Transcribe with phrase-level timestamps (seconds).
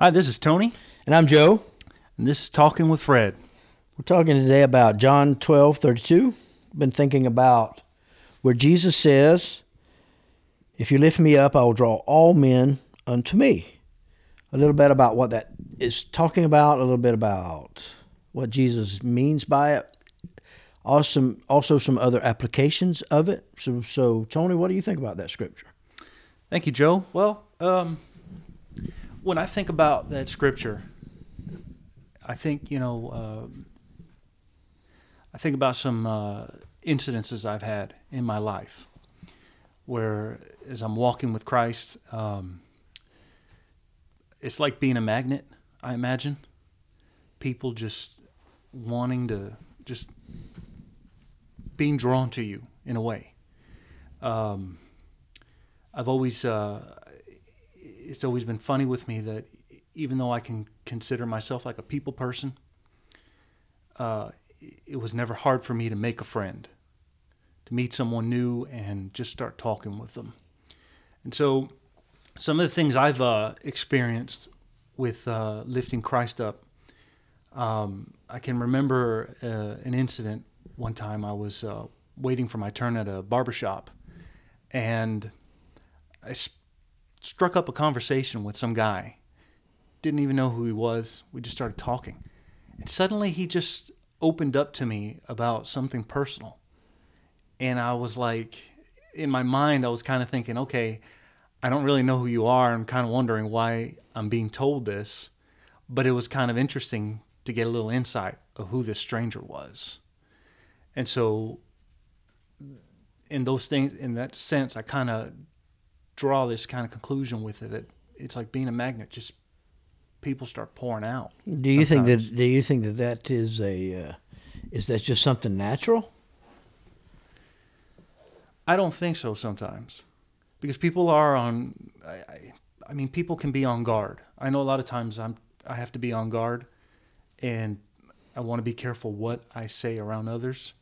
[0.00, 0.72] Hi, this is Tony,
[1.06, 1.60] And I'm Joe.
[2.16, 3.34] and this is Talking with Fred.
[3.98, 6.32] We're talking today about John 12, 32.
[6.76, 7.82] Been thinking about
[8.40, 9.62] where Jesus says,
[10.78, 13.80] If you lift me up, I will draw all men unto me.
[14.52, 17.84] A little bit about what that is talking about, a little bit about
[18.32, 19.86] what Jesus means by it.
[20.82, 23.44] Also, also some other applications of it.
[23.58, 25.66] So, so, Tony, what do you think about that scripture?
[26.48, 27.04] Thank you, Joe.
[27.12, 27.98] Well, um,
[29.22, 30.82] when I think about that scripture,
[32.24, 34.04] I think, you know, uh,
[35.34, 36.46] I think about some uh,
[36.86, 38.86] incidences I've had in my life
[39.84, 40.38] where,
[40.68, 42.60] as I'm walking with Christ, um,
[44.40, 45.44] it's like being a magnet,
[45.82, 46.38] I imagine.
[47.40, 48.16] People just
[48.72, 50.10] wanting to, just
[51.76, 53.34] being drawn to you in a way.
[54.22, 54.78] Um,
[55.92, 56.99] I've always uh,
[58.10, 59.44] it's always been funny with me that
[59.94, 62.58] even though I can consider myself like a people person,
[63.96, 64.30] uh,
[64.86, 66.68] it was never hard for me to make a friend,
[67.66, 70.34] to meet someone new and just start talking with them.
[71.24, 71.68] And so,
[72.38, 74.48] some of the things I've uh, experienced
[74.96, 76.62] with uh, lifting Christ up,
[77.52, 80.44] um, I can remember uh, an incident
[80.76, 83.90] one time I was uh, waiting for my turn at a barbershop
[84.70, 85.30] and
[86.24, 86.50] I s-
[87.20, 89.16] struck up a conversation with some guy.
[90.02, 91.24] Didn't even know who he was.
[91.32, 92.24] We just started talking.
[92.78, 96.58] And suddenly he just opened up to me about something personal.
[97.58, 98.56] And I was like,
[99.14, 101.00] in my mind, I was kind of thinking, okay,
[101.62, 102.72] I don't really know who you are.
[102.72, 105.30] I'm kind of wondering why I'm being told this.
[105.88, 109.40] But it was kind of interesting to get a little insight of who this stranger
[109.40, 109.98] was.
[110.96, 111.60] And so,
[113.28, 115.32] in those things, in that sense, I kind of
[116.20, 119.32] draw this kind of conclusion with it that it's like being a magnet just
[120.20, 122.36] people start pouring out Do you think that?
[122.36, 124.04] Do you think that that is a?
[124.04, 124.12] Uh,
[124.70, 126.12] is that just something natural?
[128.68, 130.02] i don't think so sometimes
[130.60, 131.74] because people are on
[132.06, 132.52] I, I,
[132.90, 135.36] I mean people can be on guard i know a lot of times i'm
[135.66, 136.66] i have to be on guard
[137.40, 137.78] and
[138.36, 140.74] i want to be careful what i say around others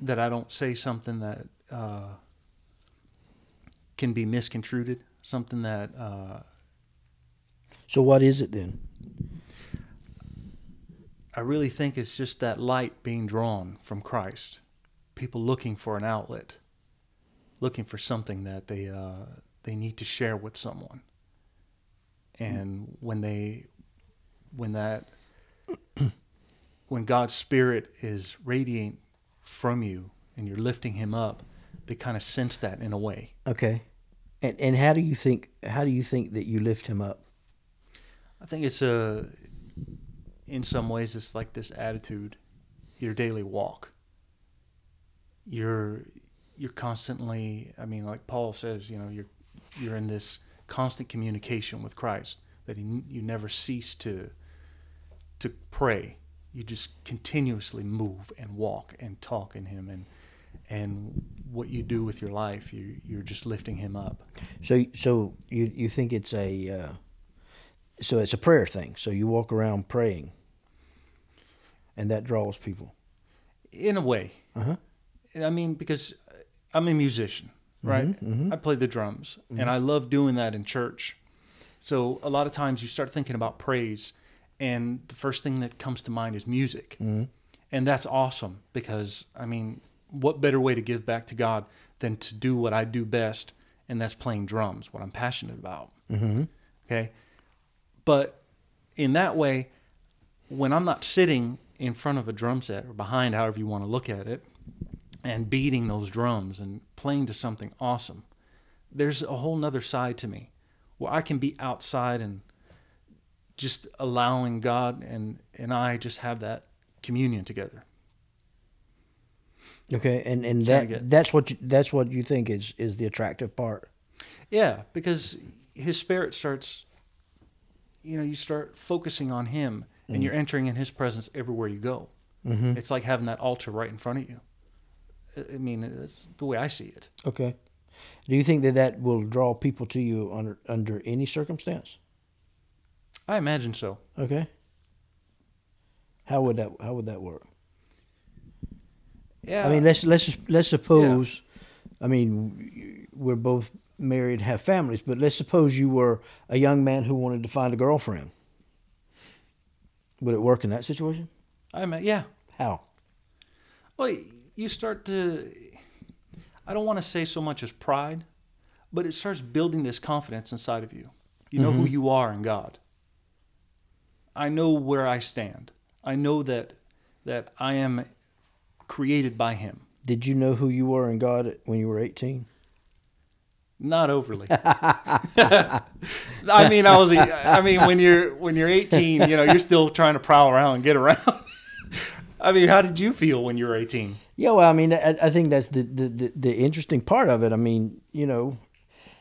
[0.00, 2.14] that i don't say something that uh,
[4.00, 6.40] can be misconstrued something that uh,
[7.86, 8.80] So what is it then?
[11.34, 14.60] I really think it's just that light being drawn from Christ.
[15.14, 16.56] People looking for an outlet,
[17.60, 19.26] looking for something that they uh,
[19.64, 21.02] they need to share with someone.
[22.38, 23.66] And when they,
[24.56, 25.10] when that,
[26.88, 28.96] when God's Spirit is radiating
[29.42, 31.42] from you and you're lifting Him up,
[31.90, 33.34] they kind of sense that in a way.
[33.46, 33.82] Okay.
[34.42, 37.20] And and how do you think how do you think that you lift him up?
[38.42, 39.26] I think it's a,
[40.46, 42.36] in some ways, it's like this attitude,
[42.98, 43.92] your daily walk.
[45.46, 46.02] You're,
[46.56, 47.72] you're constantly.
[47.78, 49.26] I mean, like Paul says, you know, you're,
[49.78, 54.30] you're in this constant communication with Christ that he, you never cease to,
[55.40, 56.16] to pray.
[56.54, 60.06] You just continuously move and walk and talk in Him, and,
[60.70, 61.20] and
[61.52, 64.22] what you do with your life, you, you're just lifting Him up.
[64.62, 66.92] So so you you think it's a uh,
[68.00, 68.94] so it's a prayer thing.
[68.96, 70.32] So you walk around praying,
[71.96, 72.94] and that draws people.
[73.72, 74.32] in a way.
[74.56, 74.76] Uh-huh.
[75.44, 76.14] I mean, because
[76.74, 77.50] I'm a musician,
[77.82, 78.18] right?
[78.20, 78.52] mhm.
[78.52, 81.16] I play the drums, and I love doing that in church.
[81.78, 84.12] So a lot of times you start thinking about praise,
[84.58, 86.96] and the first thing that comes to mind is music,
[87.72, 89.80] and that's awesome because I mean,
[90.10, 91.64] what better way to give back to God
[92.00, 93.52] than to do what I do best,
[93.88, 95.90] and that's playing drums, what I'm passionate about.
[96.10, 96.44] Mm-hmm.
[96.86, 97.10] Okay.
[98.04, 98.42] But
[98.96, 99.68] in that way,
[100.48, 103.84] when I'm not sitting in front of a drum set or behind, however you want
[103.84, 104.44] to look at it,
[105.22, 108.24] and beating those drums and playing to something awesome,
[108.90, 110.50] there's a whole nother side to me
[110.98, 112.40] where I can be outside and
[113.56, 116.64] just allowing God and, and I just have that
[117.02, 117.84] communion together.
[119.92, 123.56] Okay, and and that that's what you, that's what you think is is the attractive
[123.56, 123.90] part.
[124.50, 125.36] Yeah, because
[125.74, 126.84] his spirit starts,
[128.02, 131.78] you know, you start focusing on him and you're entering in his presence everywhere you
[131.78, 132.08] go.
[132.44, 132.76] Mm-hmm.
[132.76, 134.40] It's like having that altar right in front of you.
[135.36, 137.08] I- I mean, that's the way I see it.
[137.24, 137.54] Okay.
[138.28, 141.98] Do you think that that will draw people to you under under any circumstance?
[143.28, 143.98] I imagine so.
[144.18, 144.48] Okay.
[146.24, 147.46] How would that How would that work?
[149.42, 149.66] Yeah.
[149.66, 151.42] I mean, let's let's just, let's suppose.
[152.00, 155.02] I mean, we're both married, and have families.
[155.02, 158.30] But let's suppose you were a young man who wanted to find a girlfriend.
[160.20, 161.28] Would it work in that situation?
[161.72, 162.24] I mean, yeah.
[162.58, 162.82] How?
[163.96, 164.16] Well,
[164.54, 165.50] you start to.
[166.66, 168.24] I don't want to say so much as pride,
[168.92, 171.10] but it starts building this confidence inside of you.
[171.50, 171.92] You know who mm-hmm.
[171.92, 172.78] you are in God.
[174.36, 175.72] I know where I stand.
[176.04, 176.74] I know that
[177.24, 178.04] that I am
[178.90, 179.80] created by Him.
[180.04, 182.44] Did you know who you were in God when you were 18?
[183.78, 184.48] Not overly.
[184.50, 185.80] I
[186.68, 187.12] mean, I was.
[187.12, 190.74] I mean, when you're when you're 18, you know, you're still trying to prowl around
[190.74, 191.22] and get around.
[192.40, 194.16] I mean, how did you feel when you were 18?
[194.36, 197.42] Yeah, well, I mean, I, I think that's the, the, the, the interesting part of
[197.42, 197.52] it.
[197.52, 198.58] I mean, you know,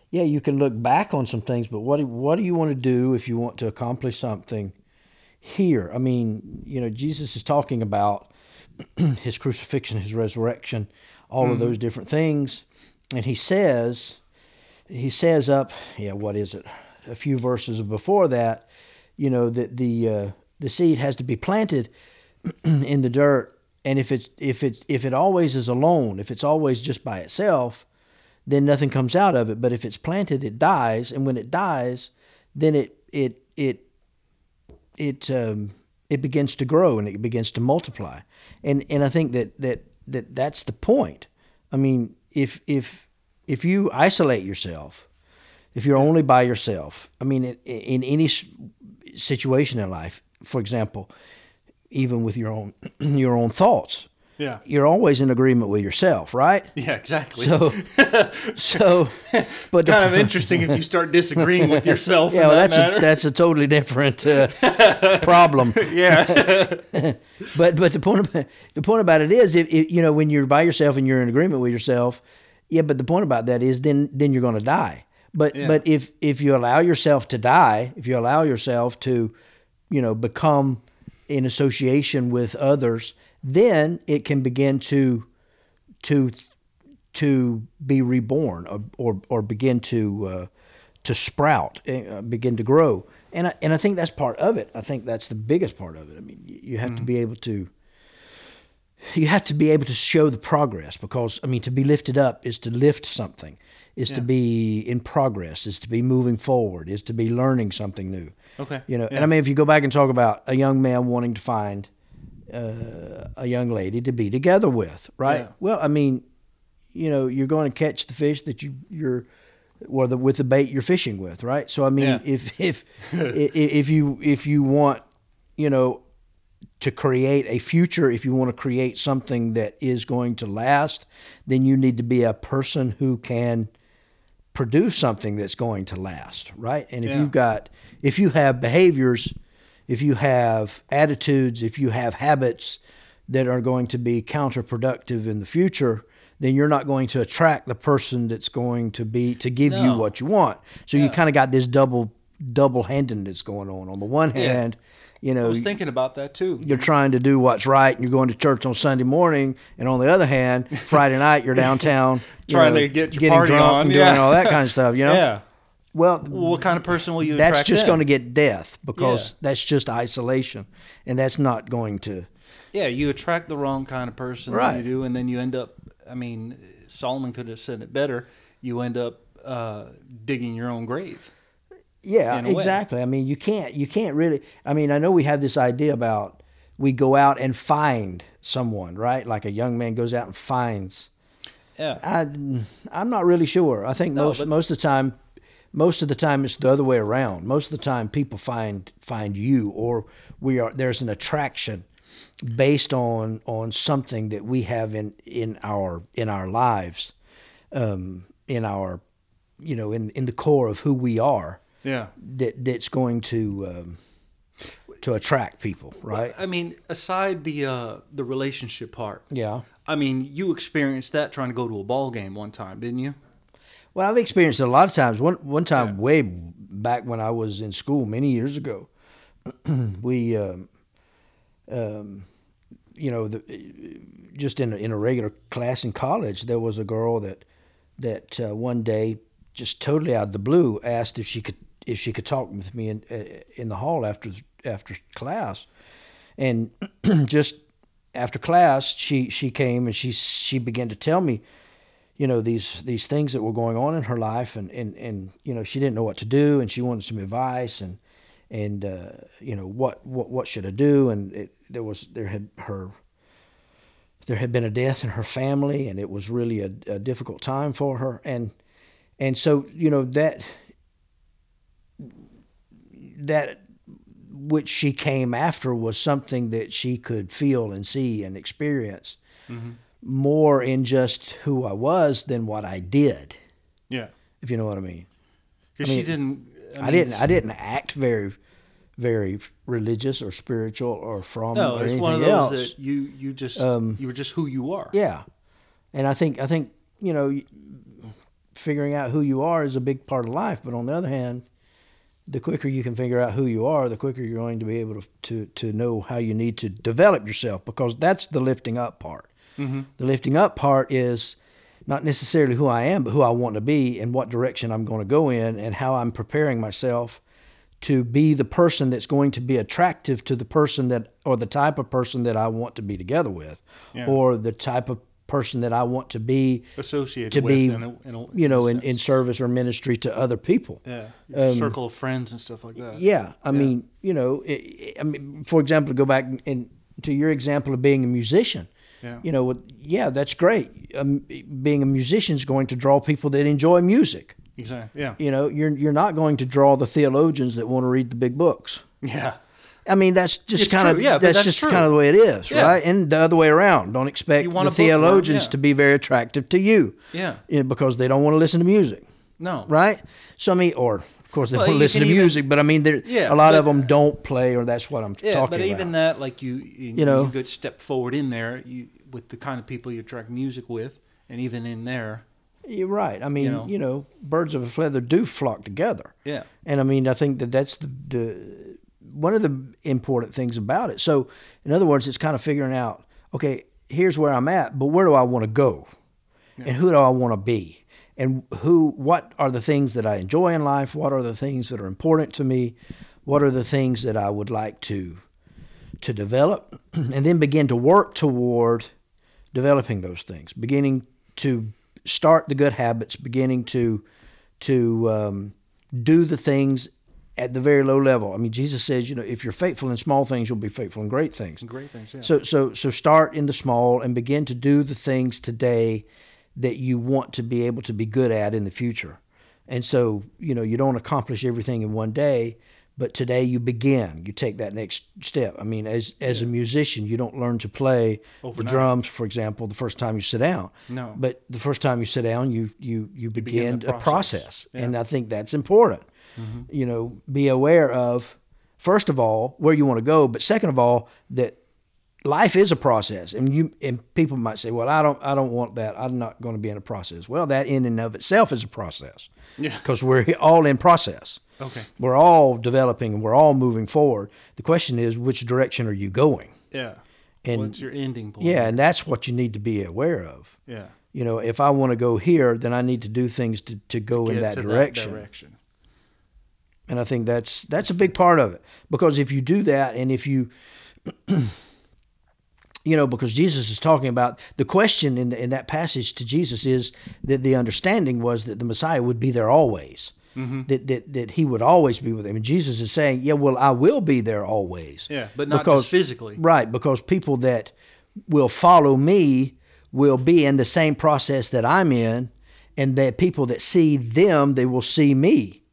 [0.10, 2.75] yeah, you can look back on some things, but what what do you want to
[2.75, 4.74] do if you want to accomplish something
[5.39, 5.92] here?
[5.94, 8.31] I mean, you know, Jesus is talking about
[8.97, 10.89] his crucifixion, his resurrection,
[11.29, 12.65] all of those different things,
[13.13, 14.19] and he says,
[14.87, 16.65] he says up, yeah, what is it?
[17.07, 18.69] A few verses before that,
[19.17, 21.89] you know, that the uh, the seed has to be planted
[22.63, 23.57] in the dirt.
[23.85, 27.19] And if it's if it's if it always is alone if it's always just by
[27.19, 27.85] itself
[28.45, 29.61] then nothing comes out of it.
[29.61, 31.11] But if it's planted it dies.
[31.11, 32.11] And when it dies
[32.55, 33.85] then it it it
[34.97, 35.71] it um,
[36.09, 38.19] it begins to grow and it begins to multiply
[38.63, 41.27] and and I think that that that that's the point
[41.71, 43.07] I mean if if
[43.47, 45.07] if you isolate yourself
[45.75, 48.29] if you're only by yourself I mean in, in any
[49.15, 51.09] situation in life for example
[51.89, 54.08] even with your own your own thoughts.
[54.39, 54.59] Yeah.
[54.63, 56.63] You're always in agreement with yourself, right?
[56.74, 57.45] Yeah, exactly.
[57.45, 57.71] So,
[58.56, 59.09] so,
[59.69, 62.33] but kind of interesting if you start disagreeing with yourself.
[62.33, 62.95] yeah, in well, that that's matter.
[62.97, 64.47] a that's a totally different uh,
[65.21, 65.74] problem.
[65.91, 66.24] yeah.
[67.57, 68.45] But but the point about
[68.75, 71.21] the point about it is, if, if you know when you're by yourself and you're
[71.21, 72.21] in agreement with yourself,
[72.69, 72.83] yeah.
[72.83, 75.06] But the point about that is, then then you're going to die.
[75.33, 75.68] But Yeah.
[75.68, 79.33] but if if you allow yourself to die, if you allow yourself to,
[79.89, 80.81] you know, become
[81.27, 83.13] in association with others,
[83.44, 85.25] then it can begin to
[86.03, 86.31] to
[87.13, 90.45] to be reborn or or, or begin to uh,
[91.03, 93.06] to sprout, uh, begin to grow.
[93.31, 94.69] And I, and I think that's part of it.
[94.75, 96.18] I think that's the biggest part of it.
[96.18, 97.68] I mean, you you have to be able to
[99.15, 102.18] you have to be able to show the progress because I mean to be lifted
[102.18, 103.57] up is to lift something,
[103.95, 108.12] is to be in progress, is to be moving forward, is to be learning something
[108.12, 108.31] new.
[108.59, 108.81] Okay.
[108.88, 109.15] You know, Yeah.
[109.18, 111.42] and I mean if you go back and talk about a young man wanting to
[111.42, 111.88] find
[112.53, 115.41] uh, a young lady to be together with, right?
[115.41, 115.47] Yeah.
[115.59, 116.23] Well, I mean,
[116.93, 119.25] you know, you're going to catch the fish that you you're
[119.87, 121.69] or the with the bait you're fishing with, right?
[121.69, 122.19] So I mean, Yeah.
[122.23, 125.01] if if if you if you want,
[125.57, 126.01] you know,
[126.81, 131.05] to create a future, if you want to create something that is going to last,
[131.47, 133.69] then you need to be a person who can
[134.53, 136.87] produce something that's going to last, right?
[136.91, 137.19] And if Yeah.
[137.21, 137.69] you've got
[138.01, 139.33] if you have behaviors,
[139.89, 142.80] if you have attitudes, if you have habits
[143.27, 146.06] that are going to be counterproductive in the future,
[146.39, 149.94] then you're not going to attract the person that's going to be to give you
[149.95, 150.57] what you want.
[150.86, 152.13] So you kind of got this double
[152.53, 153.89] double handedness going on.
[153.89, 154.53] On the one Yeah.
[154.53, 154.77] hand,
[155.19, 156.62] you know, I was thinking about that too.
[156.65, 159.89] you're trying to do what's right and you're going to church on Sunday morning, and
[159.89, 163.33] on the other hand, Friday night you're downtown you Trying know, to get your getting
[163.38, 164.18] party drunk on, and doing yeah.
[164.21, 164.95] all that kind of stuff.
[164.95, 165.39] You know, Yeah.
[165.99, 167.55] Well, what kind of person will you attract?
[167.55, 169.35] that's just going to get death because Yeah.
[169.41, 170.65] that's just isolation,
[171.06, 172.25] and that's not going to.
[172.73, 174.77] Yeah, you attract the wrong kind of person Right.
[174.77, 175.73] you do, and then you end up.
[176.09, 178.27] I mean, Solomon could have said it better.
[178.61, 179.85] You end up uh,
[180.25, 181.29] digging your own grave.
[182.01, 182.51] Yeah, way.
[182.51, 183.01] exactly.
[183.01, 184.41] I mean, you can't you can't really.
[184.65, 186.41] I mean, I know we have this idea about
[186.77, 189.27] we go out and find someone, right?
[189.27, 191.09] Like a young man goes out and finds.
[191.77, 191.97] Yeah.
[192.03, 192.21] I
[192.91, 193.85] I'm not really sure.
[193.85, 195.13] I think No, most most of the time,
[195.73, 197.45] most of the time it's the other way around.
[197.45, 200.06] Most of the time, people find find you, or
[200.40, 201.83] we are there's an attraction
[202.56, 207.14] based on on something that we have in in our in our lives,
[207.73, 208.99] um, in our
[209.59, 212.07] you know in in the core of who we are Yeah.
[212.38, 213.97] that that's going to um,
[215.02, 216.33] to attract people, right?
[216.38, 219.61] I mean, aside the uh, the relationship part, Yeah.
[219.88, 222.99] I mean, you experienced that trying to go to a ball game one time, didn't
[222.99, 223.14] you?
[223.93, 225.19] Well, I've experienced it a lot of times.
[225.19, 226.01] One one time, Yeah.
[226.01, 228.87] way back when I was in school many years ago,
[230.01, 230.69] we, um,
[231.71, 232.25] um,
[232.95, 233.41] you know, the,
[234.37, 237.45] just in a, in a regular class in college, there was a girl that
[237.97, 239.17] that uh, one day
[239.53, 242.73] just totally out of the blue asked if she could if she could talk with
[242.75, 244.29] me in uh, in the hall after
[244.63, 245.67] after class,
[246.37, 246.71] and
[247.25, 247.55] just
[248.15, 251.41] after class she she came and she she began to tell me
[252.19, 255.31] you know these these things that were going on in her life, and and and
[255.45, 257.97] you know she didn't know what to do, and she wanted some advice, and
[258.52, 262.28] and uh, you know what what what should I do, and it, there was there
[262.28, 262.92] had her
[264.28, 267.42] there had been a death in her family, and it was really a, a difficult
[267.42, 268.52] time for her, and
[269.18, 270.45] and so you know that
[273.18, 273.61] that
[274.30, 279.16] which she came after was something that she could feel and see and experience.
[279.47, 279.71] Mm-hmm.
[280.01, 283.35] More in just who I was than what I did,
[283.89, 284.07] Yeah.
[284.41, 285.06] if you know what I mean.
[285.77, 286.47] Because I she didn't.
[286.77, 288.31] I, mean, didn't I didn't act very
[288.97, 292.51] very religious or spiritual or from No, or it's anything one of those else.
[292.51, 294.89] that you you just Um, you were just who you are.
[294.94, 295.23] Yeah,
[295.94, 296.69] and I think I think
[297.01, 297.39] you know,
[298.56, 300.59] figuring out who you are is a big part of life.
[300.63, 301.44] But on the other hand,
[302.27, 304.77] the quicker you can figure out who you are, the quicker you're going to be
[304.79, 308.77] able to to, to know how you need to develop yourself because that's the lifting
[308.77, 309.29] up part.
[309.59, 309.81] Mm-hmm.
[309.97, 311.35] The lifting up part is
[311.85, 314.85] not necessarily who I am, but who I want to be and what direction I'm
[314.85, 317.21] going to go in and how I'm preparing myself
[317.81, 321.45] to be the person that's going to be attractive to the person that or the
[321.45, 323.61] type of person that I want to be together with
[323.94, 324.06] Yeah.
[324.07, 327.83] or the type of person that I want to be Associated to with be in
[327.83, 330.81] a, in a, you know in, in service or ministry to other people.
[330.85, 332.99] yeah um, circle of friends and stuff like that.
[332.99, 336.69] Yeah, I mean, you know, it, I mean, for example, to go back and
[337.04, 338.68] to your example of being a musician,
[339.03, 339.19] Yeah.
[339.23, 340.69] you know, yeah, that's great.
[340.95, 341.19] Um,
[341.61, 344.35] being a musician is going to draw people that enjoy music.
[344.57, 345.01] Exactly.
[345.01, 345.15] Yeah.
[345.18, 348.15] You know, you're you're not going to draw the theologians that want to read the
[348.18, 348.83] big books.
[349.01, 349.35] Yeah.
[349.87, 351.71] I mean, that's just kind of yeah, that's, that's just true.
[351.71, 352.63] kind of the way it is, Yeah.
[352.68, 352.83] right?
[352.83, 353.94] And the other way around.
[353.94, 355.49] Don't expect the theologians yeah.
[355.51, 357.37] to be very attractive to you, Yeah.
[357.47, 359.03] you know, because they don't want to listen to music,
[359.39, 359.65] No.
[359.68, 359.99] right?
[360.37, 362.57] So I mean, or of course they Well, want to listen to even- music, but
[362.57, 365.16] I mean, there Yeah, a lot but- of them don't play, or that's what I'm
[365.21, 365.50] Yeah, talking about.
[365.52, 365.66] but about.
[365.69, 367.24] even that, like you, you, You know?
[367.24, 370.68] you could step forward in there you, with the kind of people you attract music
[370.68, 372.26] with, and even in there,
[372.68, 373.24] You're right.
[373.24, 373.66] I mean, You know.
[373.68, 376.14] you know, birds of a feather do flock together.
[376.26, 378.78] yeah, And I mean, I think that that's the, the
[379.14, 381.00] one of the important things about it.
[381.00, 381.28] So,
[381.66, 385.06] in other words, it's kind of figuring out, okay, here's where I'm at, but where
[385.06, 385.88] do I want to go,
[386.57, 387.86] and who do I want to be,
[388.19, 390.94] and who, what are the things that I enjoy in life?
[390.94, 392.76] What are the things that are important to me?
[393.23, 395.18] What are the things that I would like to
[396.02, 398.85] to develop, and then begin to work toward
[399.54, 401.06] developing those things, beginning
[401.38, 401.73] to
[402.06, 404.04] start the good habits, beginning to
[404.61, 405.54] to um,
[406.04, 406.90] do the things
[407.38, 408.33] at the very low level.
[408.33, 411.02] I mean, Jesus says, you know, if you're faithful in small things, you'll be faithful
[411.02, 411.64] in great things.
[411.64, 412.14] great things.
[412.14, 412.21] Yeah.
[412.21, 416.06] So so so start in the small and begin to do the things today
[416.57, 419.19] that you want to be able to be good at in the future.
[419.68, 422.57] And so, you know, you don't accomplish everything in one day,
[422.97, 424.23] but today you begin.
[424.25, 425.56] You take that next step.
[425.59, 428.57] I mean, as as a musician, you don't learn to play Overnight.
[428.57, 430.69] the drums, for example, the first time you sit down.
[430.89, 431.13] No.
[431.15, 434.03] But the first time you sit down, you you you begin, begin the a process.
[434.03, 434.68] process.
[434.73, 434.79] Yeah.
[434.79, 434.85] Mm-hmm.
[434.85, 436.03] And I think that's important.
[436.71, 438.37] You know, be aware of
[438.77, 441.57] first of all where you want to go, but second of all that
[442.26, 445.52] life is a process and you and people might say well i don't i don't
[445.52, 448.14] want that i'm not going to be in a process well that in and of
[448.16, 449.78] itself is a process Yeah.
[449.78, 451.81] because we're all in process Okay.
[451.99, 456.09] we're all developing and we're all moving forward the question is which direction are you
[456.09, 456.95] going Yeah.
[457.45, 458.45] And- What's your ending point?
[458.47, 460.88] yeah and that's what you need to be aware of Yeah.
[461.14, 463.78] you know if i want to go here then i need to do things to,
[463.88, 465.56] to go in that to direction direction.
[466.90, 469.95] and I think that's that's a big part of it because if you do that,
[469.95, 470.49] and if you,
[472.86, 476.26] you know, because Jesus is talking about the question in the, in that passage to
[476.26, 476.92] Jesus is
[477.24, 480.62] that the understanding was that the Messiah would be there always, Mm-hmm.
[480.68, 483.57] that that that he would always be with them, and Jesus is saying, yeah, well,
[483.57, 486.36] I will be there always, Yeah, but not Because- just physically.
[486.38, 486.71] right?
[486.71, 487.71] Because people that
[488.28, 489.56] will follow me
[489.92, 492.30] will be in the same process that I'm in,
[492.78, 495.64] and that people that see them, they will see me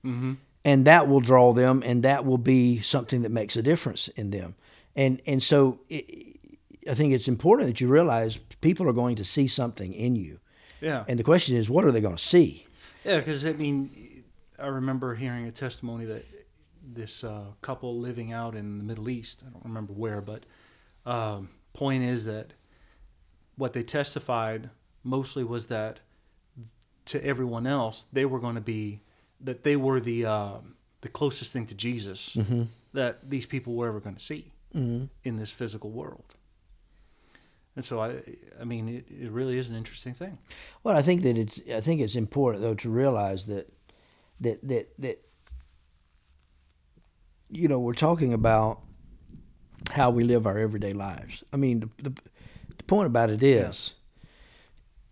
[0.65, 4.31] and that will draw them, and that will be something that makes a difference in
[4.31, 4.55] them.
[4.97, 6.36] And and so it,
[6.91, 10.39] I think it's important that you realize people are going to see something in you,
[10.81, 11.05] Yeah.
[11.09, 12.67] and the question is, what are they going to see?
[13.05, 14.25] Yeah, because I mean,
[14.59, 16.25] I remember hearing a testimony that
[16.83, 20.45] this uh, couple living out in the Middle East, I don't remember where, but
[21.05, 22.53] um, point is that
[23.57, 24.71] what they testified
[25.03, 26.01] mostly was that
[27.07, 29.01] to everyone else, they were going to be
[29.41, 30.59] that they were the uh,
[31.03, 32.37] the closest thing to Jesus
[32.93, 36.35] that these people were ever going to see in this physical world.
[37.77, 38.23] And so I,
[38.59, 40.39] I mean, it, it really is an interesting thing.
[40.83, 43.71] Well, I think that it's I think it's important though to realize that
[44.41, 45.23] that that that
[47.51, 48.81] you know we're talking about
[49.93, 51.45] how we live our everyday lives.
[51.53, 52.11] I mean, the the,
[52.79, 53.95] the point about it is,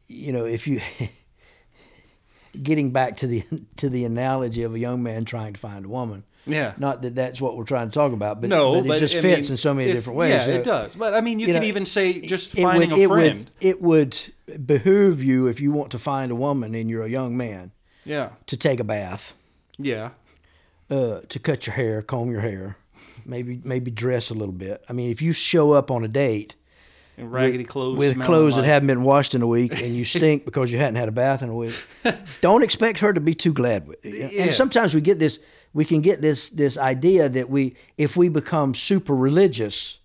[0.08, 0.80] you know, if you
[2.62, 3.44] getting back to the
[3.76, 6.24] to the analogy of a young man trying to find a woman.
[6.46, 6.74] Yeah.
[6.78, 9.20] Not that that's what we're trying to talk about, but, no, but it just I
[9.22, 10.30] fits mean, in so many if- different ways.
[10.30, 10.52] Yeah, know.
[10.54, 10.94] it does.
[10.94, 13.08] But I mean, you, You could know, even say just It finding would, a it
[13.08, 13.38] friend.
[13.38, 14.18] would it would
[14.66, 17.72] behoove you if you want to find a woman and you're a young man
[18.04, 19.32] yeah, to take a bath,
[19.78, 20.10] yeah,
[20.90, 22.76] uh, to cut your hair, comb your hair,
[23.24, 24.84] maybe maybe dress a little bit.
[24.88, 26.56] I mean, if you show up on a date
[27.16, 30.04] and raggedy with, clothes with clothes that haven't been washed in a week and you
[30.16, 31.86] stink because you hadn't had a bath in a week,
[32.40, 34.28] don't expect her to be too glad with you.
[34.32, 34.44] Yeah.
[34.44, 35.38] And sometimes we get this,
[35.72, 39.98] we can get this this idea that we, if we become super religious,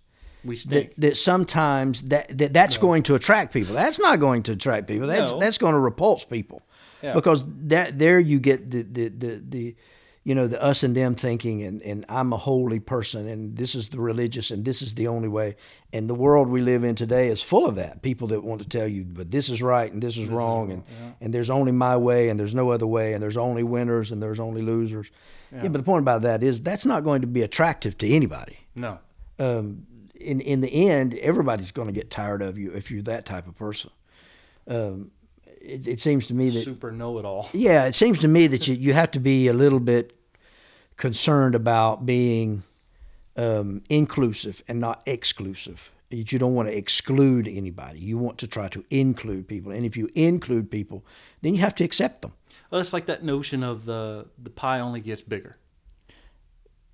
[0.44, 0.94] we stink.
[0.94, 3.74] that, that sometimes that, that that's going to attract people.
[3.74, 5.06] That's not going to attract people.
[5.06, 5.38] That's No.
[5.38, 6.62] that's going to repulse people.
[7.02, 7.14] Yeah.
[7.14, 9.76] Because that there you get the the, the the
[10.30, 13.74] you know the us and them thinking and, and I'm a holy person and this
[13.74, 15.56] is the religious and this is the only way.
[15.92, 18.00] And the world we live in today is full of that.
[18.00, 20.84] People that want to tell you but this is right and this is wrong and,
[21.20, 24.22] and there's only my way and there's no other way and there's only winners and
[24.22, 25.10] there's only losers.
[25.52, 25.62] Yeah.
[25.62, 29.00] but the point about that is that's not going to be attractive to anybody no,
[29.40, 29.84] um,
[30.14, 33.48] in in the end, everybody's going to get tired of you if you're that type
[33.48, 33.90] of person.
[34.68, 35.10] Um,
[35.60, 37.48] it, it seems to me that super know-it-all.
[37.52, 40.14] yeah, it seems to me that you you have to be a little bit
[41.00, 42.62] concerned about being
[43.36, 45.90] um, inclusive and not exclusive.
[46.10, 48.00] You don't want to exclude anybody.
[48.00, 51.04] You want to try to include people, and if you include people,
[51.40, 52.32] then you have to accept them.
[52.70, 55.56] Well, it's like that notion of the the pie only gets bigger.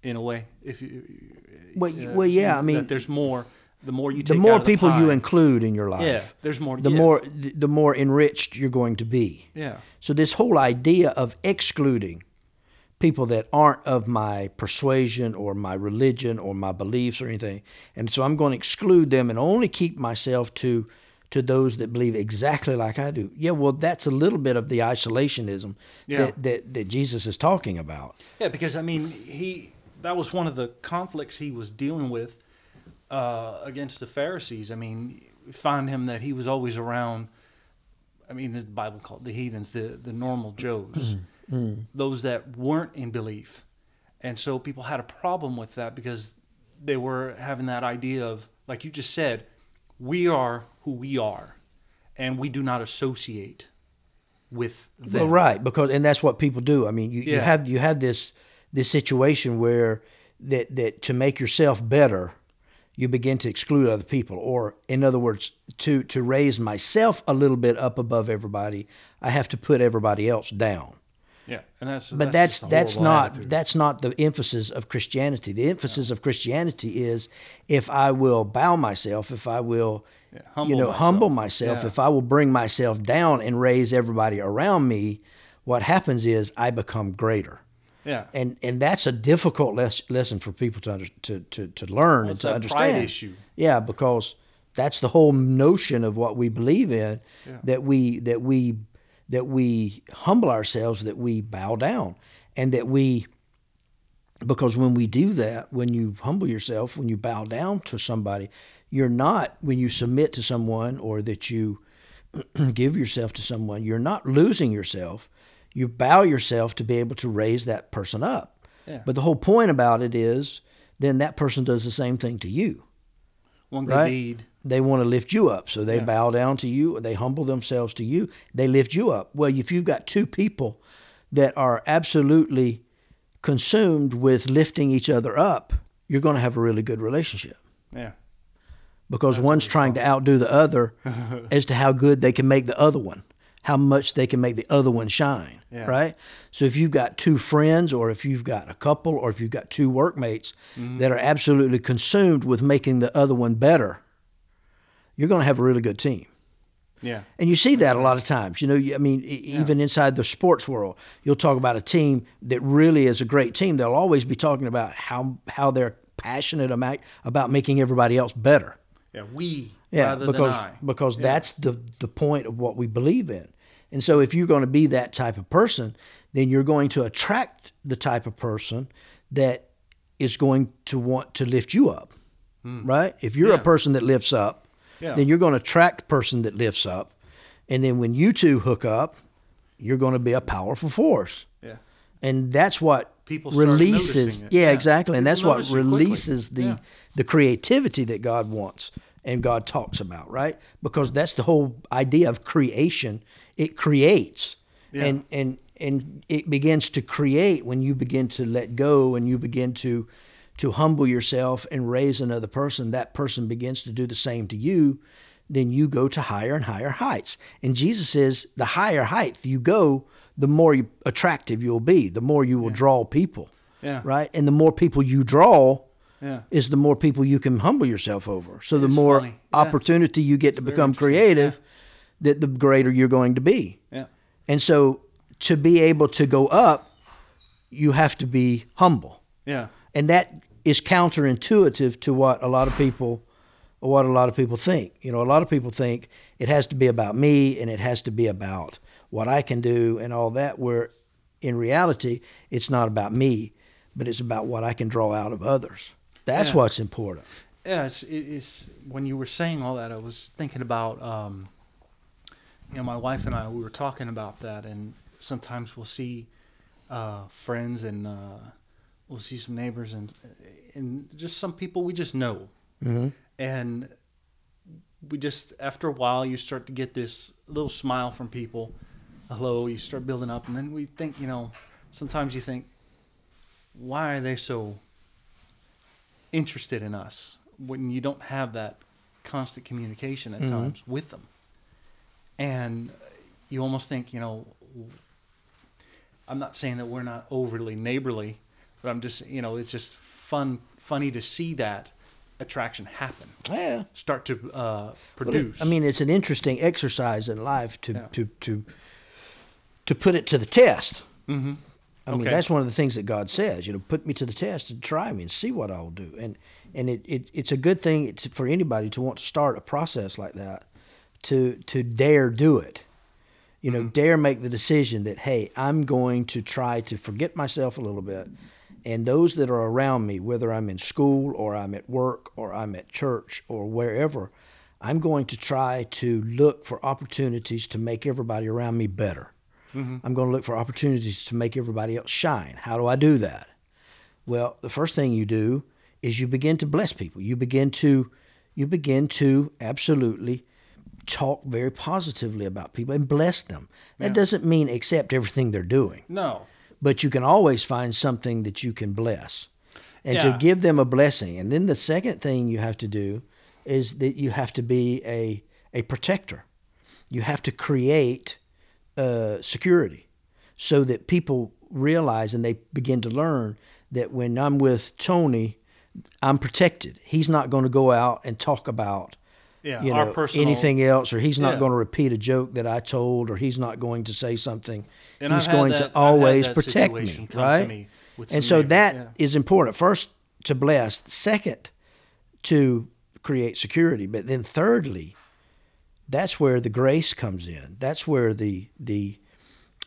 [0.03, 1.03] In a way, if you
[1.75, 2.59] Well, uh, well, yeah.
[2.59, 3.47] I mean, there's more.
[3.83, 6.61] The more you the more of the people you include in your life, yeah, there's
[6.61, 6.77] more.
[6.77, 6.99] To the give.
[6.99, 7.23] more
[7.65, 9.49] the more enriched you're going to be.
[9.55, 12.23] yeah, So this whole idea of excluding
[12.99, 17.63] people that aren't of my persuasion or my religion or my beliefs or anything,
[17.95, 20.87] and so I'm going to exclude them and only keep myself to
[21.29, 23.31] to those that believe exactly like I do.
[23.37, 25.75] Yeah, well, that's a little bit of the isolationism
[26.07, 26.19] Yeah.
[26.27, 28.15] that, that that Jesus is talking about.
[28.41, 28.49] yeah.
[28.49, 29.73] Because I mean, he
[30.03, 32.39] that was one of the conflicts he was dealing with
[33.11, 34.71] uh, against the Pharisees.
[34.71, 37.29] I mean, find him that he was always around.
[38.31, 41.17] I mean, the Bible called the heathens, the the normal Joes,
[41.51, 41.87] Mm.
[41.95, 43.65] those that weren't in belief,
[44.21, 46.35] and so people had a problem with that because
[46.85, 49.47] they were having that idea of, like you just said,
[50.01, 51.57] we are who we are,
[52.19, 53.69] and we do not associate
[54.51, 55.13] with them.
[55.23, 56.87] Well, right, because and that's what people do.
[56.87, 57.41] I mean, you, you Yeah.
[57.43, 58.33] have you have this
[58.73, 60.03] this situation where
[60.41, 62.33] that that to make yourself better,
[62.97, 67.33] you begin to exclude other people, or in other words, to to raise myself a
[67.35, 68.87] little bit up above everybody,
[69.23, 70.96] I have to put everybody else down.
[71.47, 73.51] Yeah, and that's But that's a that's not attitude.
[73.51, 75.53] that's not the emphasis of Christianity.
[75.53, 77.29] The emphasis of Christianity is
[77.69, 80.97] if I will bow myself, if I will, Yeah, you humble know, myself.
[80.97, 81.87] humble myself, Yeah.
[81.87, 85.21] if I will bring myself down and raise everybody around me,
[85.65, 87.61] what happens is I become greater.
[88.05, 88.25] yeah.
[88.35, 92.29] And and that's a difficult les- lesson for people to under, to, to to learn
[92.29, 92.93] and to understand.
[92.95, 93.33] pride issue.
[93.57, 94.35] Yeah, because
[94.75, 97.21] that's the whole notion of what we believe in
[97.65, 98.75] that we that we
[99.29, 102.17] that we humble ourselves, that we bow down,
[102.57, 103.27] and that we
[104.45, 108.51] because when we do that, when you humble yourself, when you bow down to somebody,
[108.91, 111.81] you're not when you submit to someone or that you
[112.75, 115.29] give yourself to someone, you're not losing yourself.
[115.73, 118.67] You bow yourself to be able to raise that person up.
[118.87, 119.03] Yeah.
[119.05, 120.61] But the whole point about it is
[120.99, 122.85] then that person does the same thing to you
[123.69, 124.09] One good right?
[124.09, 124.43] deed.
[124.69, 125.69] They want to lift you up.
[125.69, 126.05] So they Yeah.
[126.05, 129.31] bow down to you, they humble themselves to you, they lift you up.
[129.35, 130.81] Well, if you've got two people
[131.33, 132.83] that are absolutely
[133.43, 135.73] consumed with lifting each other up,
[136.09, 137.57] you're going to have a really good relationship
[137.95, 138.13] Yeah.
[139.11, 140.95] because one's trying to outdo the other
[141.51, 143.23] as to how good they can make the other one,
[143.63, 145.85] how much they can make the other one shine, Yeah.
[145.85, 146.15] right?
[146.51, 149.51] So if you've got two friends or if you've got a couple or if you've
[149.51, 154.01] got two workmates that are absolutely consumed with making the other one better,
[155.17, 156.27] you're going to have a really good team.
[157.03, 157.23] Yeah.
[157.39, 158.63] And you see that a lot of times.
[158.63, 162.25] You know, I mean, e- even inside the sports world, you'll talk about a team
[162.43, 163.77] that really is a great team.
[163.77, 168.79] They'll always be talking about how how they're passionate about about making everybody else better.
[169.13, 169.25] Yeah.
[169.33, 170.71] We Yeah, rather because than I.
[170.85, 173.49] because that's the the point of what we believe in.
[173.93, 175.97] And so if you're going to be that type of person,
[176.33, 178.89] then you're going to attract the type of person
[179.31, 179.69] that
[180.19, 182.13] is going to want to lift you up.
[182.65, 183.15] Right?
[183.21, 183.63] If you're a Hmm.
[183.63, 184.66] Person that lifts up,
[185.01, 185.15] Yeah.
[185.15, 187.13] then you're going to attract the person that lifts up.
[187.69, 189.17] And then when you two hook up,
[189.79, 191.47] you're going to be a powerful force.
[191.63, 191.77] Yeah.
[192.23, 194.39] And that's what People start releases.
[194.41, 194.53] it.
[194.53, 194.71] Yeah, Yeah.
[194.73, 195.19] exactly.
[195.19, 195.89] And People that's what notice it quickly.
[196.05, 196.77] releases the Yeah.
[197.15, 198.91] the creativity that God wants
[199.25, 200.57] and God talks about, right?
[200.83, 203.23] Because that's the whole idea of creation.
[203.57, 204.57] It creates.
[204.93, 205.05] Yeah.
[205.07, 209.37] and and and it begins to create when you begin to let go and you
[209.39, 210.07] begin to
[210.59, 214.57] to humble yourself and raise another person that person begins to do the same to
[214.57, 214.99] you
[215.49, 219.61] then you go to higher and higher heights and jesus says the higher height you
[219.61, 220.05] go
[220.39, 223.49] the more attractive you'll be the more you will draw people
[223.83, 224.01] Yeah.
[224.05, 225.81] right and the more people you draw
[226.23, 226.41] Yeah.
[226.51, 228.59] is the more people you can humble yourself over.
[228.63, 229.35] So the It's more funny.
[229.53, 229.61] Yeah.
[229.61, 231.61] opportunity you get to become creative,
[232.23, 233.79] that the greater you're going to be.
[233.93, 234.07] Yeah.
[234.49, 235.01] And so
[235.41, 236.81] to be able to go up,
[237.71, 239.21] you have to be humble.
[239.45, 239.67] Yeah.
[239.97, 243.23] And that is counterintuitive to what a lot of people
[243.81, 244.95] what a lot of people think.
[245.01, 247.79] You know, a lot of people think it has to be about me and it
[247.81, 248.79] has to be about
[249.11, 250.91] what I can do and all that where
[251.41, 253.53] in reality it's not about me,
[253.95, 255.95] but it's about what I can draw out of others.
[256.25, 256.57] That's Yeah.
[256.57, 257.27] what's important.
[257.65, 261.49] Yeah, it's, it's when you were saying all that, I was thinking about, um,
[262.71, 263.49] you know, my wife and I.
[263.49, 266.27] We were talking about that, and sometimes we'll see
[266.91, 268.39] uh, friends and uh,
[269.09, 270.13] we'll see some neighbors and
[270.75, 272.49] and just some people we just know,
[272.83, 273.13] Mhm.
[273.39, 273.89] and
[275.11, 278.73] we just after a while you start to get this little smile from people,
[279.29, 279.67] hello.
[279.67, 281.53] You start building up, and then we think, you know,
[281.93, 282.67] sometimes you think,
[283.75, 284.79] why are they so
[286.33, 288.77] interested in us when you don't have that
[289.25, 290.51] constant communication at Mhm.
[290.51, 291.23] times with them.
[292.39, 292.93] And
[293.49, 294.47] you almost think, you know,
[296.29, 298.39] I'm not saying that we're not overly neighborly,
[298.87, 301.91] but I'm just, you know, it's just fun, funny to see that
[302.39, 303.85] attraction happen, Yeah.
[303.95, 305.61] start to uh, Well, produce.
[305.61, 308.07] I mean, it's an interesting exercise in life to Yeah.
[308.13, 308.65] to to
[309.87, 311.03] to put it to the test.
[311.27, 311.55] hmm
[312.09, 312.31] I mean, Okay.
[312.31, 313.67] that's one of the things that God says.
[313.67, 315.91] You know, put me to the test and try me and see what I will
[315.91, 316.13] do.
[316.21, 316.39] And
[316.75, 319.61] and it, it it's a good thing to, for anybody to want to start a
[319.61, 320.63] process like that,
[321.23, 322.85] to to dare do it.
[323.63, 327.77] You know, dare make the decision that hey, I'm going to try to forget myself
[327.79, 328.29] a little bit,
[328.87, 332.55] and those that are around me, whether I'm in school or I'm at work or
[332.55, 334.31] I'm at church or wherever,
[334.81, 339.33] I'm going to try to look for opportunities to make everybody around me better.
[339.75, 339.97] Mm-hmm.
[340.05, 342.55] I'm going to look for opportunities to make everybody else shine.
[342.61, 343.49] How do I do that?
[344.27, 345.65] Well, the first thing you do
[346.03, 347.21] is you begin to bless people.
[347.21, 348.11] You begin to
[348.55, 350.47] you begin to absolutely
[351.07, 353.69] talk very positively about people and bless them.
[353.99, 354.13] That Yeah.
[354.15, 356.47] doesn't mean accept everything they're doing, no.
[356.83, 359.49] But you can always find something that you can bless
[360.05, 360.33] and Yeah.
[360.33, 361.39] to give them a blessing.
[361.39, 363.23] And then the second thing you have to do
[363.65, 365.43] is that you have to be a
[365.75, 366.45] a protector.
[367.11, 368.39] You have to create
[368.97, 370.07] uh, security
[370.57, 373.57] so that people realize and they begin to learn
[373.93, 375.59] that when I'm with Tony,
[376.23, 376.99] I'm protected.
[377.05, 379.17] He's not going to go out and talk about
[379.67, 381.59] Yeah, you our know personal anything else, or he's not Yeah.
[381.59, 384.87] going to repeat a joke that I told, or he's not going to say something.
[385.21, 387.69] And he's I've going that- to always protect me, situation come to right?
[387.69, 387.89] me
[388.31, 389.39] and so neighbors, that is yeah.
[389.39, 389.77] important.
[389.77, 390.11] First,
[390.45, 391.03] to bless.
[391.07, 391.71] Second,
[392.45, 392.89] to
[393.23, 394.07] create security.
[394.07, 395.17] But then thirdly,
[396.09, 397.77] that's where the grace comes in.
[397.81, 399.19] That's where the the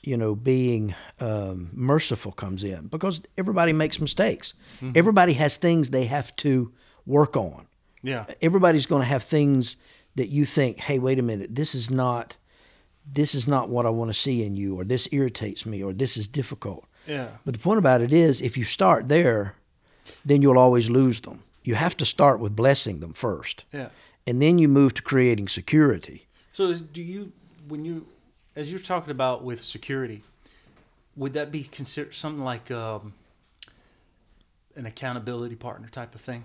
[0.04, 4.54] you know being um, merciful comes in because everybody makes mistakes.
[4.82, 4.92] Mm-hmm.
[4.96, 6.72] Everybody has things they have to
[7.06, 7.66] work on.
[8.02, 9.76] Yeah, Everybody's going to have things
[10.16, 12.38] that you think, hey, wait a minute, this is not
[13.12, 15.94] this is not what I want to see in you, or this irritates me, or
[15.94, 16.86] this is difficult.
[17.08, 19.56] yeah, But the point about it is, if you start there,
[20.24, 21.42] then you'll always lose them.
[21.64, 23.90] You have to start with blessing them first, yeah.
[24.28, 26.28] and then you move to creating security.
[26.54, 27.32] So, is, do you
[27.68, 28.06] when you
[28.56, 30.24] as you're talking about with security,
[31.16, 33.14] would that be considered something like um,
[34.76, 36.44] an accountability partner type of thing?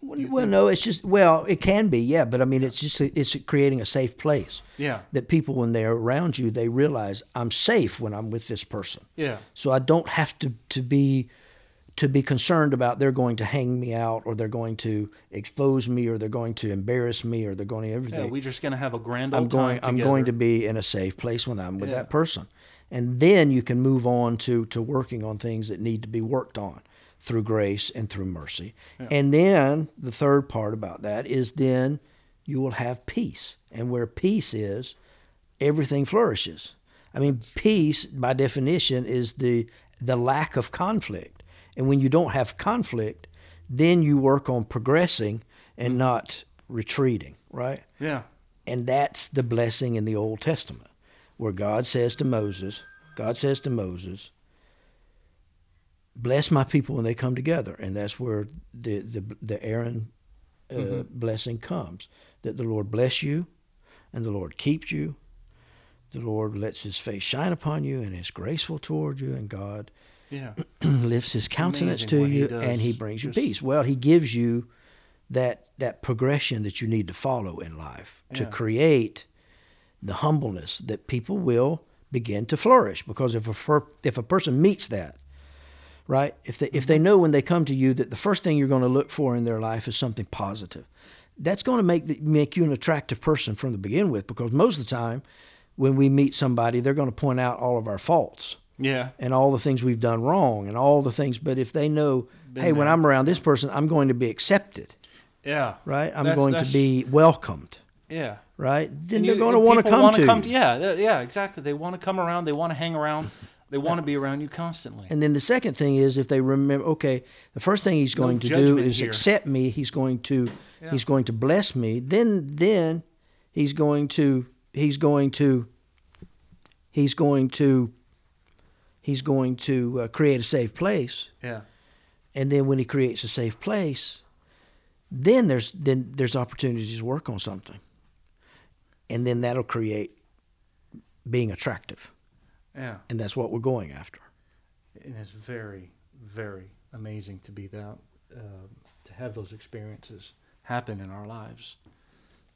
[0.00, 3.34] Well, no, it's just well, it can be, yeah, but I mean, it's just it's
[3.46, 8.00] creating a safe place Yeah, that people, when they're around you, they realize I'm safe
[8.00, 9.04] when I'm with this person.
[9.16, 11.28] yeah, So I don't have to, to be
[11.96, 15.88] to be concerned about they're going to hang me out or they're going to expose
[15.88, 17.96] me or they're going to embarrass me or they're going to yeah.
[17.96, 18.30] everything.
[18.30, 20.76] We're just gonna have a grand old I'm going time I'm going to be in
[20.76, 21.96] a safe place when I'm with Yeah.
[21.96, 22.46] that person.
[22.88, 26.20] And then you can move on to to working on things that need to be
[26.20, 26.82] worked on
[27.20, 28.74] through grace and through mercy.
[29.10, 32.00] And then the third part about that is then
[32.44, 33.56] you will have peace.
[33.70, 34.94] And where peace is,
[35.60, 36.74] everything flourishes.
[37.14, 39.68] I mean, peace by definition is the
[40.00, 41.42] the lack of conflict.
[41.76, 43.26] And when you don't have conflict,
[43.68, 45.42] then you work on progressing
[45.76, 45.98] and mm-hmm.
[45.98, 47.82] not retreating, right?
[47.98, 48.22] Yeah,
[48.66, 50.90] And that's the blessing in the Old Testament,
[51.36, 52.82] where God says to Moses,
[53.16, 54.30] God says to Moses,
[56.18, 57.74] bless my people when they come together.
[57.74, 60.08] And that's where the, the, the Aaron
[60.70, 62.08] uh, blessing comes
[62.42, 63.46] that the Lord bless you
[64.12, 65.14] and the Lord keeps you.
[66.10, 69.90] the Lord lets His face shine upon you and is graceful toward you, and God
[70.30, 70.54] Yeah.
[70.82, 73.62] lifts His countenance to what He you, and He brings you peace.
[73.62, 74.68] Well, He gives you
[75.30, 79.26] that that progression that you need to follow in life to create
[80.02, 83.04] the humbleness that people will begin to flourish.
[83.06, 85.16] Because if a if a person meets that,
[86.08, 86.34] right?
[86.44, 86.88] If they if Mm-hmm.
[86.88, 89.10] they know when they come to you that the first thing you're going to look
[89.10, 90.84] for in their life is something positive,
[91.38, 94.26] that's going to make the, make you an attractive person from the begin with.
[94.26, 95.22] Because most of the time,
[95.76, 99.10] when we meet somebody, they're going to point out all of our faults Yeah.
[99.20, 101.38] and all the things we've done wrong and all the things.
[101.38, 102.88] But if they know, Been hey, when.
[102.88, 104.96] I'm around this person, I'm going to be accepted,
[105.44, 105.74] Yeah.
[105.84, 106.12] right?
[106.16, 108.36] I'm That's- going to that's- be welcomed, Yeah.
[108.56, 108.88] right?
[108.90, 110.54] Then And they're you- going to and want to people come wanna to you.
[110.54, 111.62] yeah, th- yeah, exactly.
[111.62, 112.46] They want to come around.
[112.46, 113.30] They want to hang around.
[113.70, 115.06] They want to be around you constantly.
[115.10, 118.22] And then the second thing is if they remember, okay, the first thing he's No
[118.24, 119.08] going to do is here.
[119.08, 119.68] accept me.
[119.70, 120.48] He's going to
[120.80, 120.90] Yeah.
[120.90, 122.00] he's going to bless me.
[122.00, 123.02] Then then
[123.52, 125.66] he's going to he's going to
[126.90, 127.92] he's going to
[129.02, 131.30] he's going to uh, create a safe place.
[131.42, 131.60] yeah.
[132.34, 134.22] And then when he creates a safe place,
[135.10, 137.80] then there's then there's opportunities to work on something.
[139.10, 140.10] And then that'll create
[141.28, 142.12] being attractive.
[142.78, 142.98] Yeah.
[143.10, 144.20] And that's what we're going after.
[145.04, 145.90] And it's very,
[146.22, 147.98] very amazing to be that,
[148.34, 148.66] uh,
[149.04, 151.76] to have those experiences happen in our lives.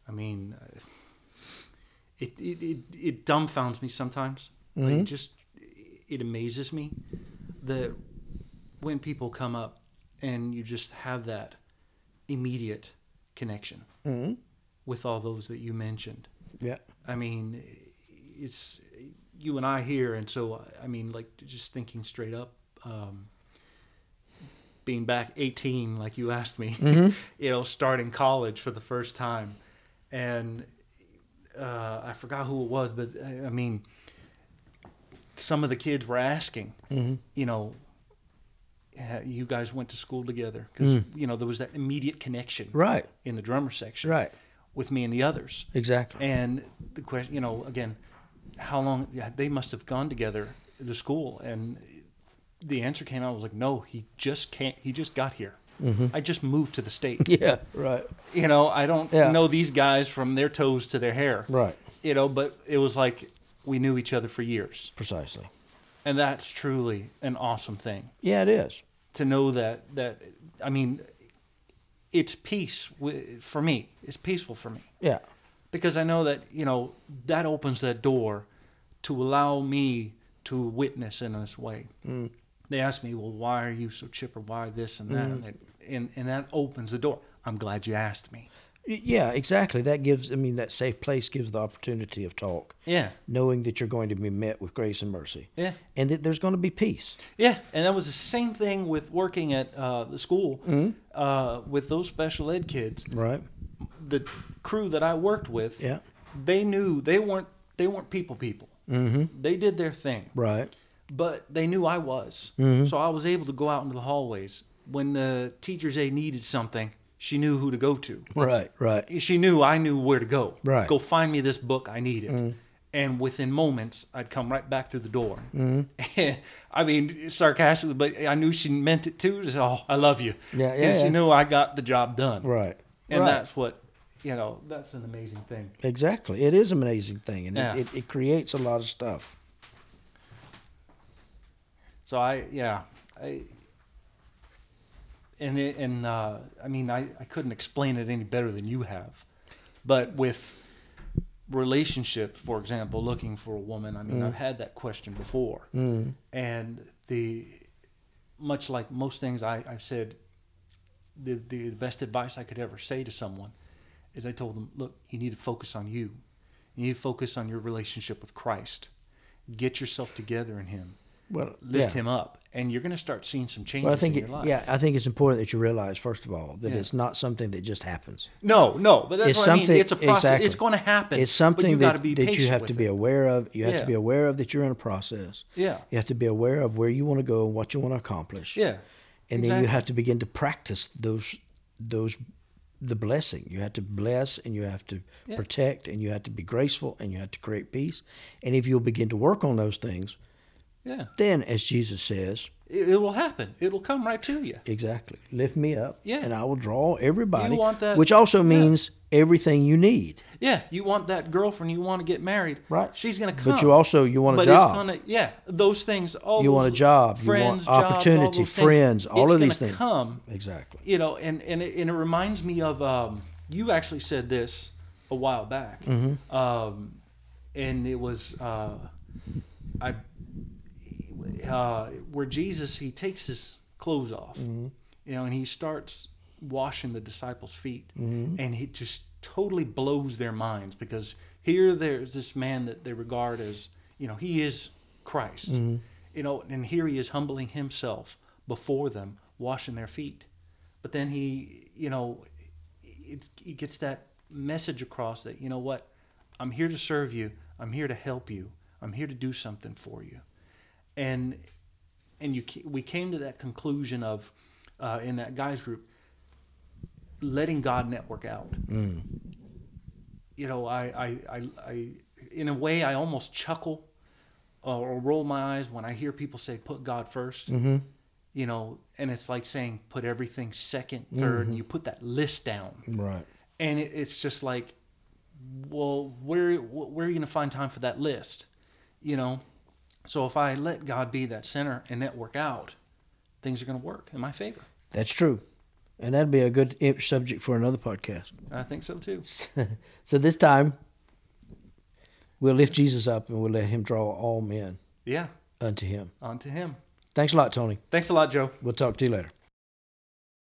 [0.08, 0.78] I mean, uh,
[2.18, 4.50] it it it, it dumbfounds me sometimes.
[4.76, 5.04] Like, Mhm.
[5.06, 5.32] just
[6.08, 6.90] it amazes me
[7.66, 7.94] that
[8.80, 9.80] when people come up
[10.22, 11.54] and you just have that
[12.28, 12.92] immediate
[13.34, 14.34] connection Mm-hmm.
[14.86, 16.28] with all those that you mentioned.
[16.60, 16.78] Yeah.
[17.06, 17.62] I mean,
[18.38, 18.80] it's
[19.42, 22.52] you and I here, and so I mean, like just thinking straight up,
[22.84, 23.26] um,
[24.84, 27.14] being back 18, like you asked me, Mhm.
[27.38, 29.56] you know, starting college for the first time,
[30.10, 30.64] and
[31.58, 33.82] uh, I forgot who it was, but I I mean,
[35.36, 37.18] some of the kids were asking, Mhm.
[37.34, 37.74] you know.
[39.24, 41.04] You guys went to school together because Mm.
[41.16, 43.06] you know there was that immediate connection Right.
[43.24, 44.30] in the drummer section Right.
[44.74, 45.64] with me and the others.
[45.72, 46.20] Exactly.
[46.26, 47.96] And the question, you know, again,
[48.62, 50.48] how long they must have gone together
[50.84, 51.76] to school, and
[52.64, 54.76] the answer came out I was like, no, he just can't.
[54.80, 55.54] He just got here.
[55.82, 56.06] Mm-hmm.
[56.14, 57.28] I just moved to the state.
[57.28, 57.56] Yeah.
[57.74, 58.04] Right.
[58.32, 59.30] you know, I don't Yeah.
[59.32, 61.44] know these guys from their toes to their hair.
[61.48, 61.76] Right.
[62.02, 63.30] You know, but it was like
[63.64, 65.46] we knew each other for years, Precisely.
[66.04, 68.82] and that's truly an awesome thing Yeah, it is.
[69.14, 70.22] to know that that
[70.64, 71.00] I mean,
[72.12, 72.90] it's peace
[73.40, 73.88] for me.
[74.02, 74.80] It's peaceful for me.
[75.00, 75.18] Yeah.
[75.70, 76.92] because I know that you know
[77.26, 78.44] that opens that door
[79.02, 80.12] to allow me
[80.44, 81.86] to witness in this way.
[82.06, 82.30] Mm.
[82.68, 84.40] They ask me, "Well, why are you so chipper?
[84.40, 85.44] Why this and that?" Mm.
[85.46, 87.18] And, and and that opens the door.
[87.44, 88.48] I'm glad you asked me.
[88.84, 89.80] Yeah, exactly.
[89.82, 93.78] That gives, I mean, that safe place gives the opportunity of talk, Yeah, knowing that
[93.78, 96.58] you're going to be met with grace and mercy, yeah, and that there's going to
[96.58, 97.16] be peace.
[97.38, 97.58] yeah.
[97.72, 100.90] And that was the same thing with working at uh, the school Mm-hmm.
[101.14, 103.04] uh, with those special ed kids.
[103.08, 103.40] Right.
[104.08, 104.26] The
[104.64, 105.98] crew that I worked with, Yeah.
[106.44, 108.68] they knew they weren't they weren't people people.
[108.90, 109.24] Mm-hmm.
[109.40, 110.30] They did their thing.
[110.34, 110.68] Right.
[111.14, 112.52] but they knew I was.
[112.58, 112.88] Mhm.
[112.88, 114.64] So I was able to go out into the hallways.
[114.90, 118.24] When the teacher's aide needed something, she knew who to go to.
[118.34, 118.70] Right.
[118.78, 119.20] Right.
[119.22, 120.54] She knew I knew where to go.
[120.64, 120.88] Right.
[120.88, 122.56] Go find me this book I needed.
[122.94, 125.38] And within moments, I'd come right back through the door.
[125.54, 126.30] Mm-hmm.
[126.72, 129.42] I mean, sarcastically, but I knew she meant it too.
[129.42, 130.34] Just, oh, I love you.
[130.52, 130.98] Yeah, yeah.
[131.02, 132.42] She knew I got the job done.
[132.42, 132.76] Right.
[133.10, 133.26] And right.
[133.26, 133.81] that's what,
[134.22, 135.70] you know, that's an amazing thing.
[135.82, 136.44] exactly.
[136.44, 137.74] It is an amazing thing, and Yeah.
[137.74, 139.36] it, it, it creates a lot of stuff.
[142.04, 142.82] So I, yeah,
[143.20, 143.42] I,
[145.40, 148.82] and it, and uh, I mean, I, I couldn't explain it any better than you
[148.82, 149.24] have,
[149.84, 150.54] but with
[151.50, 156.14] relationships, for example, looking for a woman, I mean, I've had that question before, Mm.
[156.32, 157.46] and the
[158.38, 160.16] much like most things I, I've said,
[161.16, 163.52] the the best advice I could ever say to someone
[164.14, 166.10] is I told them, look, you need to focus on you,
[166.76, 168.88] you need to focus on your relationship with Christ,
[169.56, 170.96] get yourself together in Him
[171.30, 172.00] Well, lift yeah.
[172.00, 174.28] him up, and you're going to start seeing some changes Well, I think in it,
[174.28, 174.46] your life.
[174.46, 176.76] yeah, I think it's important that you realize first of all that Yeah.
[176.78, 178.28] it's not something that just happens.
[178.42, 179.70] No, no, but that's It's what I mean.
[179.70, 180.24] It's a process.
[180.24, 180.46] exactly.
[180.46, 181.18] It's going to happen.
[181.18, 182.90] It's but something that, be that you have to be it.
[182.90, 183.48] aware of.
[183.54, 183.80] You have Yeah.
[183.80, 185.44] to be aware of that you're in a process.
[185.56, 187.80] Yeah, You have to be aware of where you want to go and what you
[187.80, 188.56] want to accomplish.
[188.56, 188.76] yeah,
[189.30, 191.36] and then you have to begin to practice those
[191.80, 192.16] those
[192.84, 193.46] the blessing.
[193.50, 195.36] You have to bless and you have to Yeah.
[195.36, 198.02] protect and you have to be graceful and you have to create peace.
[198.42, 200.16] And if you'll begin to work on those things,
[200.84, 203.54] yeah, then as Jesus says, it, it will happen.
[203.60, 204.56] It'll come right to you.
[204.66, 205.18] Exactly.
[205.30, 206.20] Lift me up, Yeah.
[206.24, 207.54] and I will draw everybody.
[207.54, 208.44] You want that- which also yeah.
[208.56, 210.22] means everything you need.
[210.40, 212.58] Yeah, you want that girlfriend, you want to get married.
[212.68, 212.90] Right.
[212.94, 213.52] She's gonna come.
[213.52, 214.70] But you also you want a but job.
[214.70, 216.16] it's gonna yeah, those things.
[216.16, 219.32] All You want a job, you want friends, jobs, all opportunity, things, friends, all it's
[219.34, 219.76] of these things.
[219.76, 220.80] Come, exactly.
[220.84, 224.70] you know, and and it, and it reminds me of um, you actually said this
[225.12, 226.34] a while back, Mm-hmm.
[226.34, 226.94] um,
[227.54, 228.70] and it was uh,
[229.80, 229.94] I
[231.48, 234.68] uh, where Jesus he takes his clothes off, Mm-hmm.
[235.06, 236.08] you know, and he starts
[236.40, 238.36] washing the disciples' feet, Mm-hmm.
[238.38, 243.40] and he just totally blows their minds because here there's this man that they regard
[243.40, 244.70] as you know he is
[245.04, 245.76] Christ, Mm-hmm.
[246.14, 248.16] you know, and here he is humbling himself
[248.48, 250.24] before them, washing their feet,
[250.82, 252.24] but then he you know
[252.84, 255.86] it, he gets that message across that you know what
[256.40, 258.50] I'm here to serve you, I'm here to help you,
[258.80, 260.20] I'm here to do something for you,
[260.96, 261.38] and
[262.20, 264.30] and you we came to that conclusion of
[264.80, 265.88] uh, in that guys group
[267.20, 268.48] letting God network out.
[270.34, 271.88] You know, I, I, I, I,
[272.32, 273.86] in a way, I almost chuckle
[274.64, 277.50] uh, or roll my eyes when I hear people say, "Put God 1st
[278.34, 282.44] You know, and it's like saying, "Put everything 2nd 3rd and you put that list
[282.44, 282.70] down.
[282.88, 283.26] Right.
[283.60, 284.74] and it, it's just like
[285.68, 288.46] well where where are you going to find time for that list?
[289.02, 289.40] You know
[290.06, 292.74] so if i let god be that center and network out
[293.42, 294.60] things are going to work in my favor
[294.90, 295.40] That's true.
[296.00, 298.32] And that'd be a good subject for another podcast.
[298.50, 299.20] i think so too
[300.04, 300.74] so this time,
[302.40, 305.26] we'll lift Jesus up and we'll let him draw all men yeah
[305.60, 306.10] unto him.
[306.20, 306.76] on to him
[307.14, 307.78] Thanks a lot, Tony.
[307.90, 309.28] thanks a lot joe We'll talk to you later.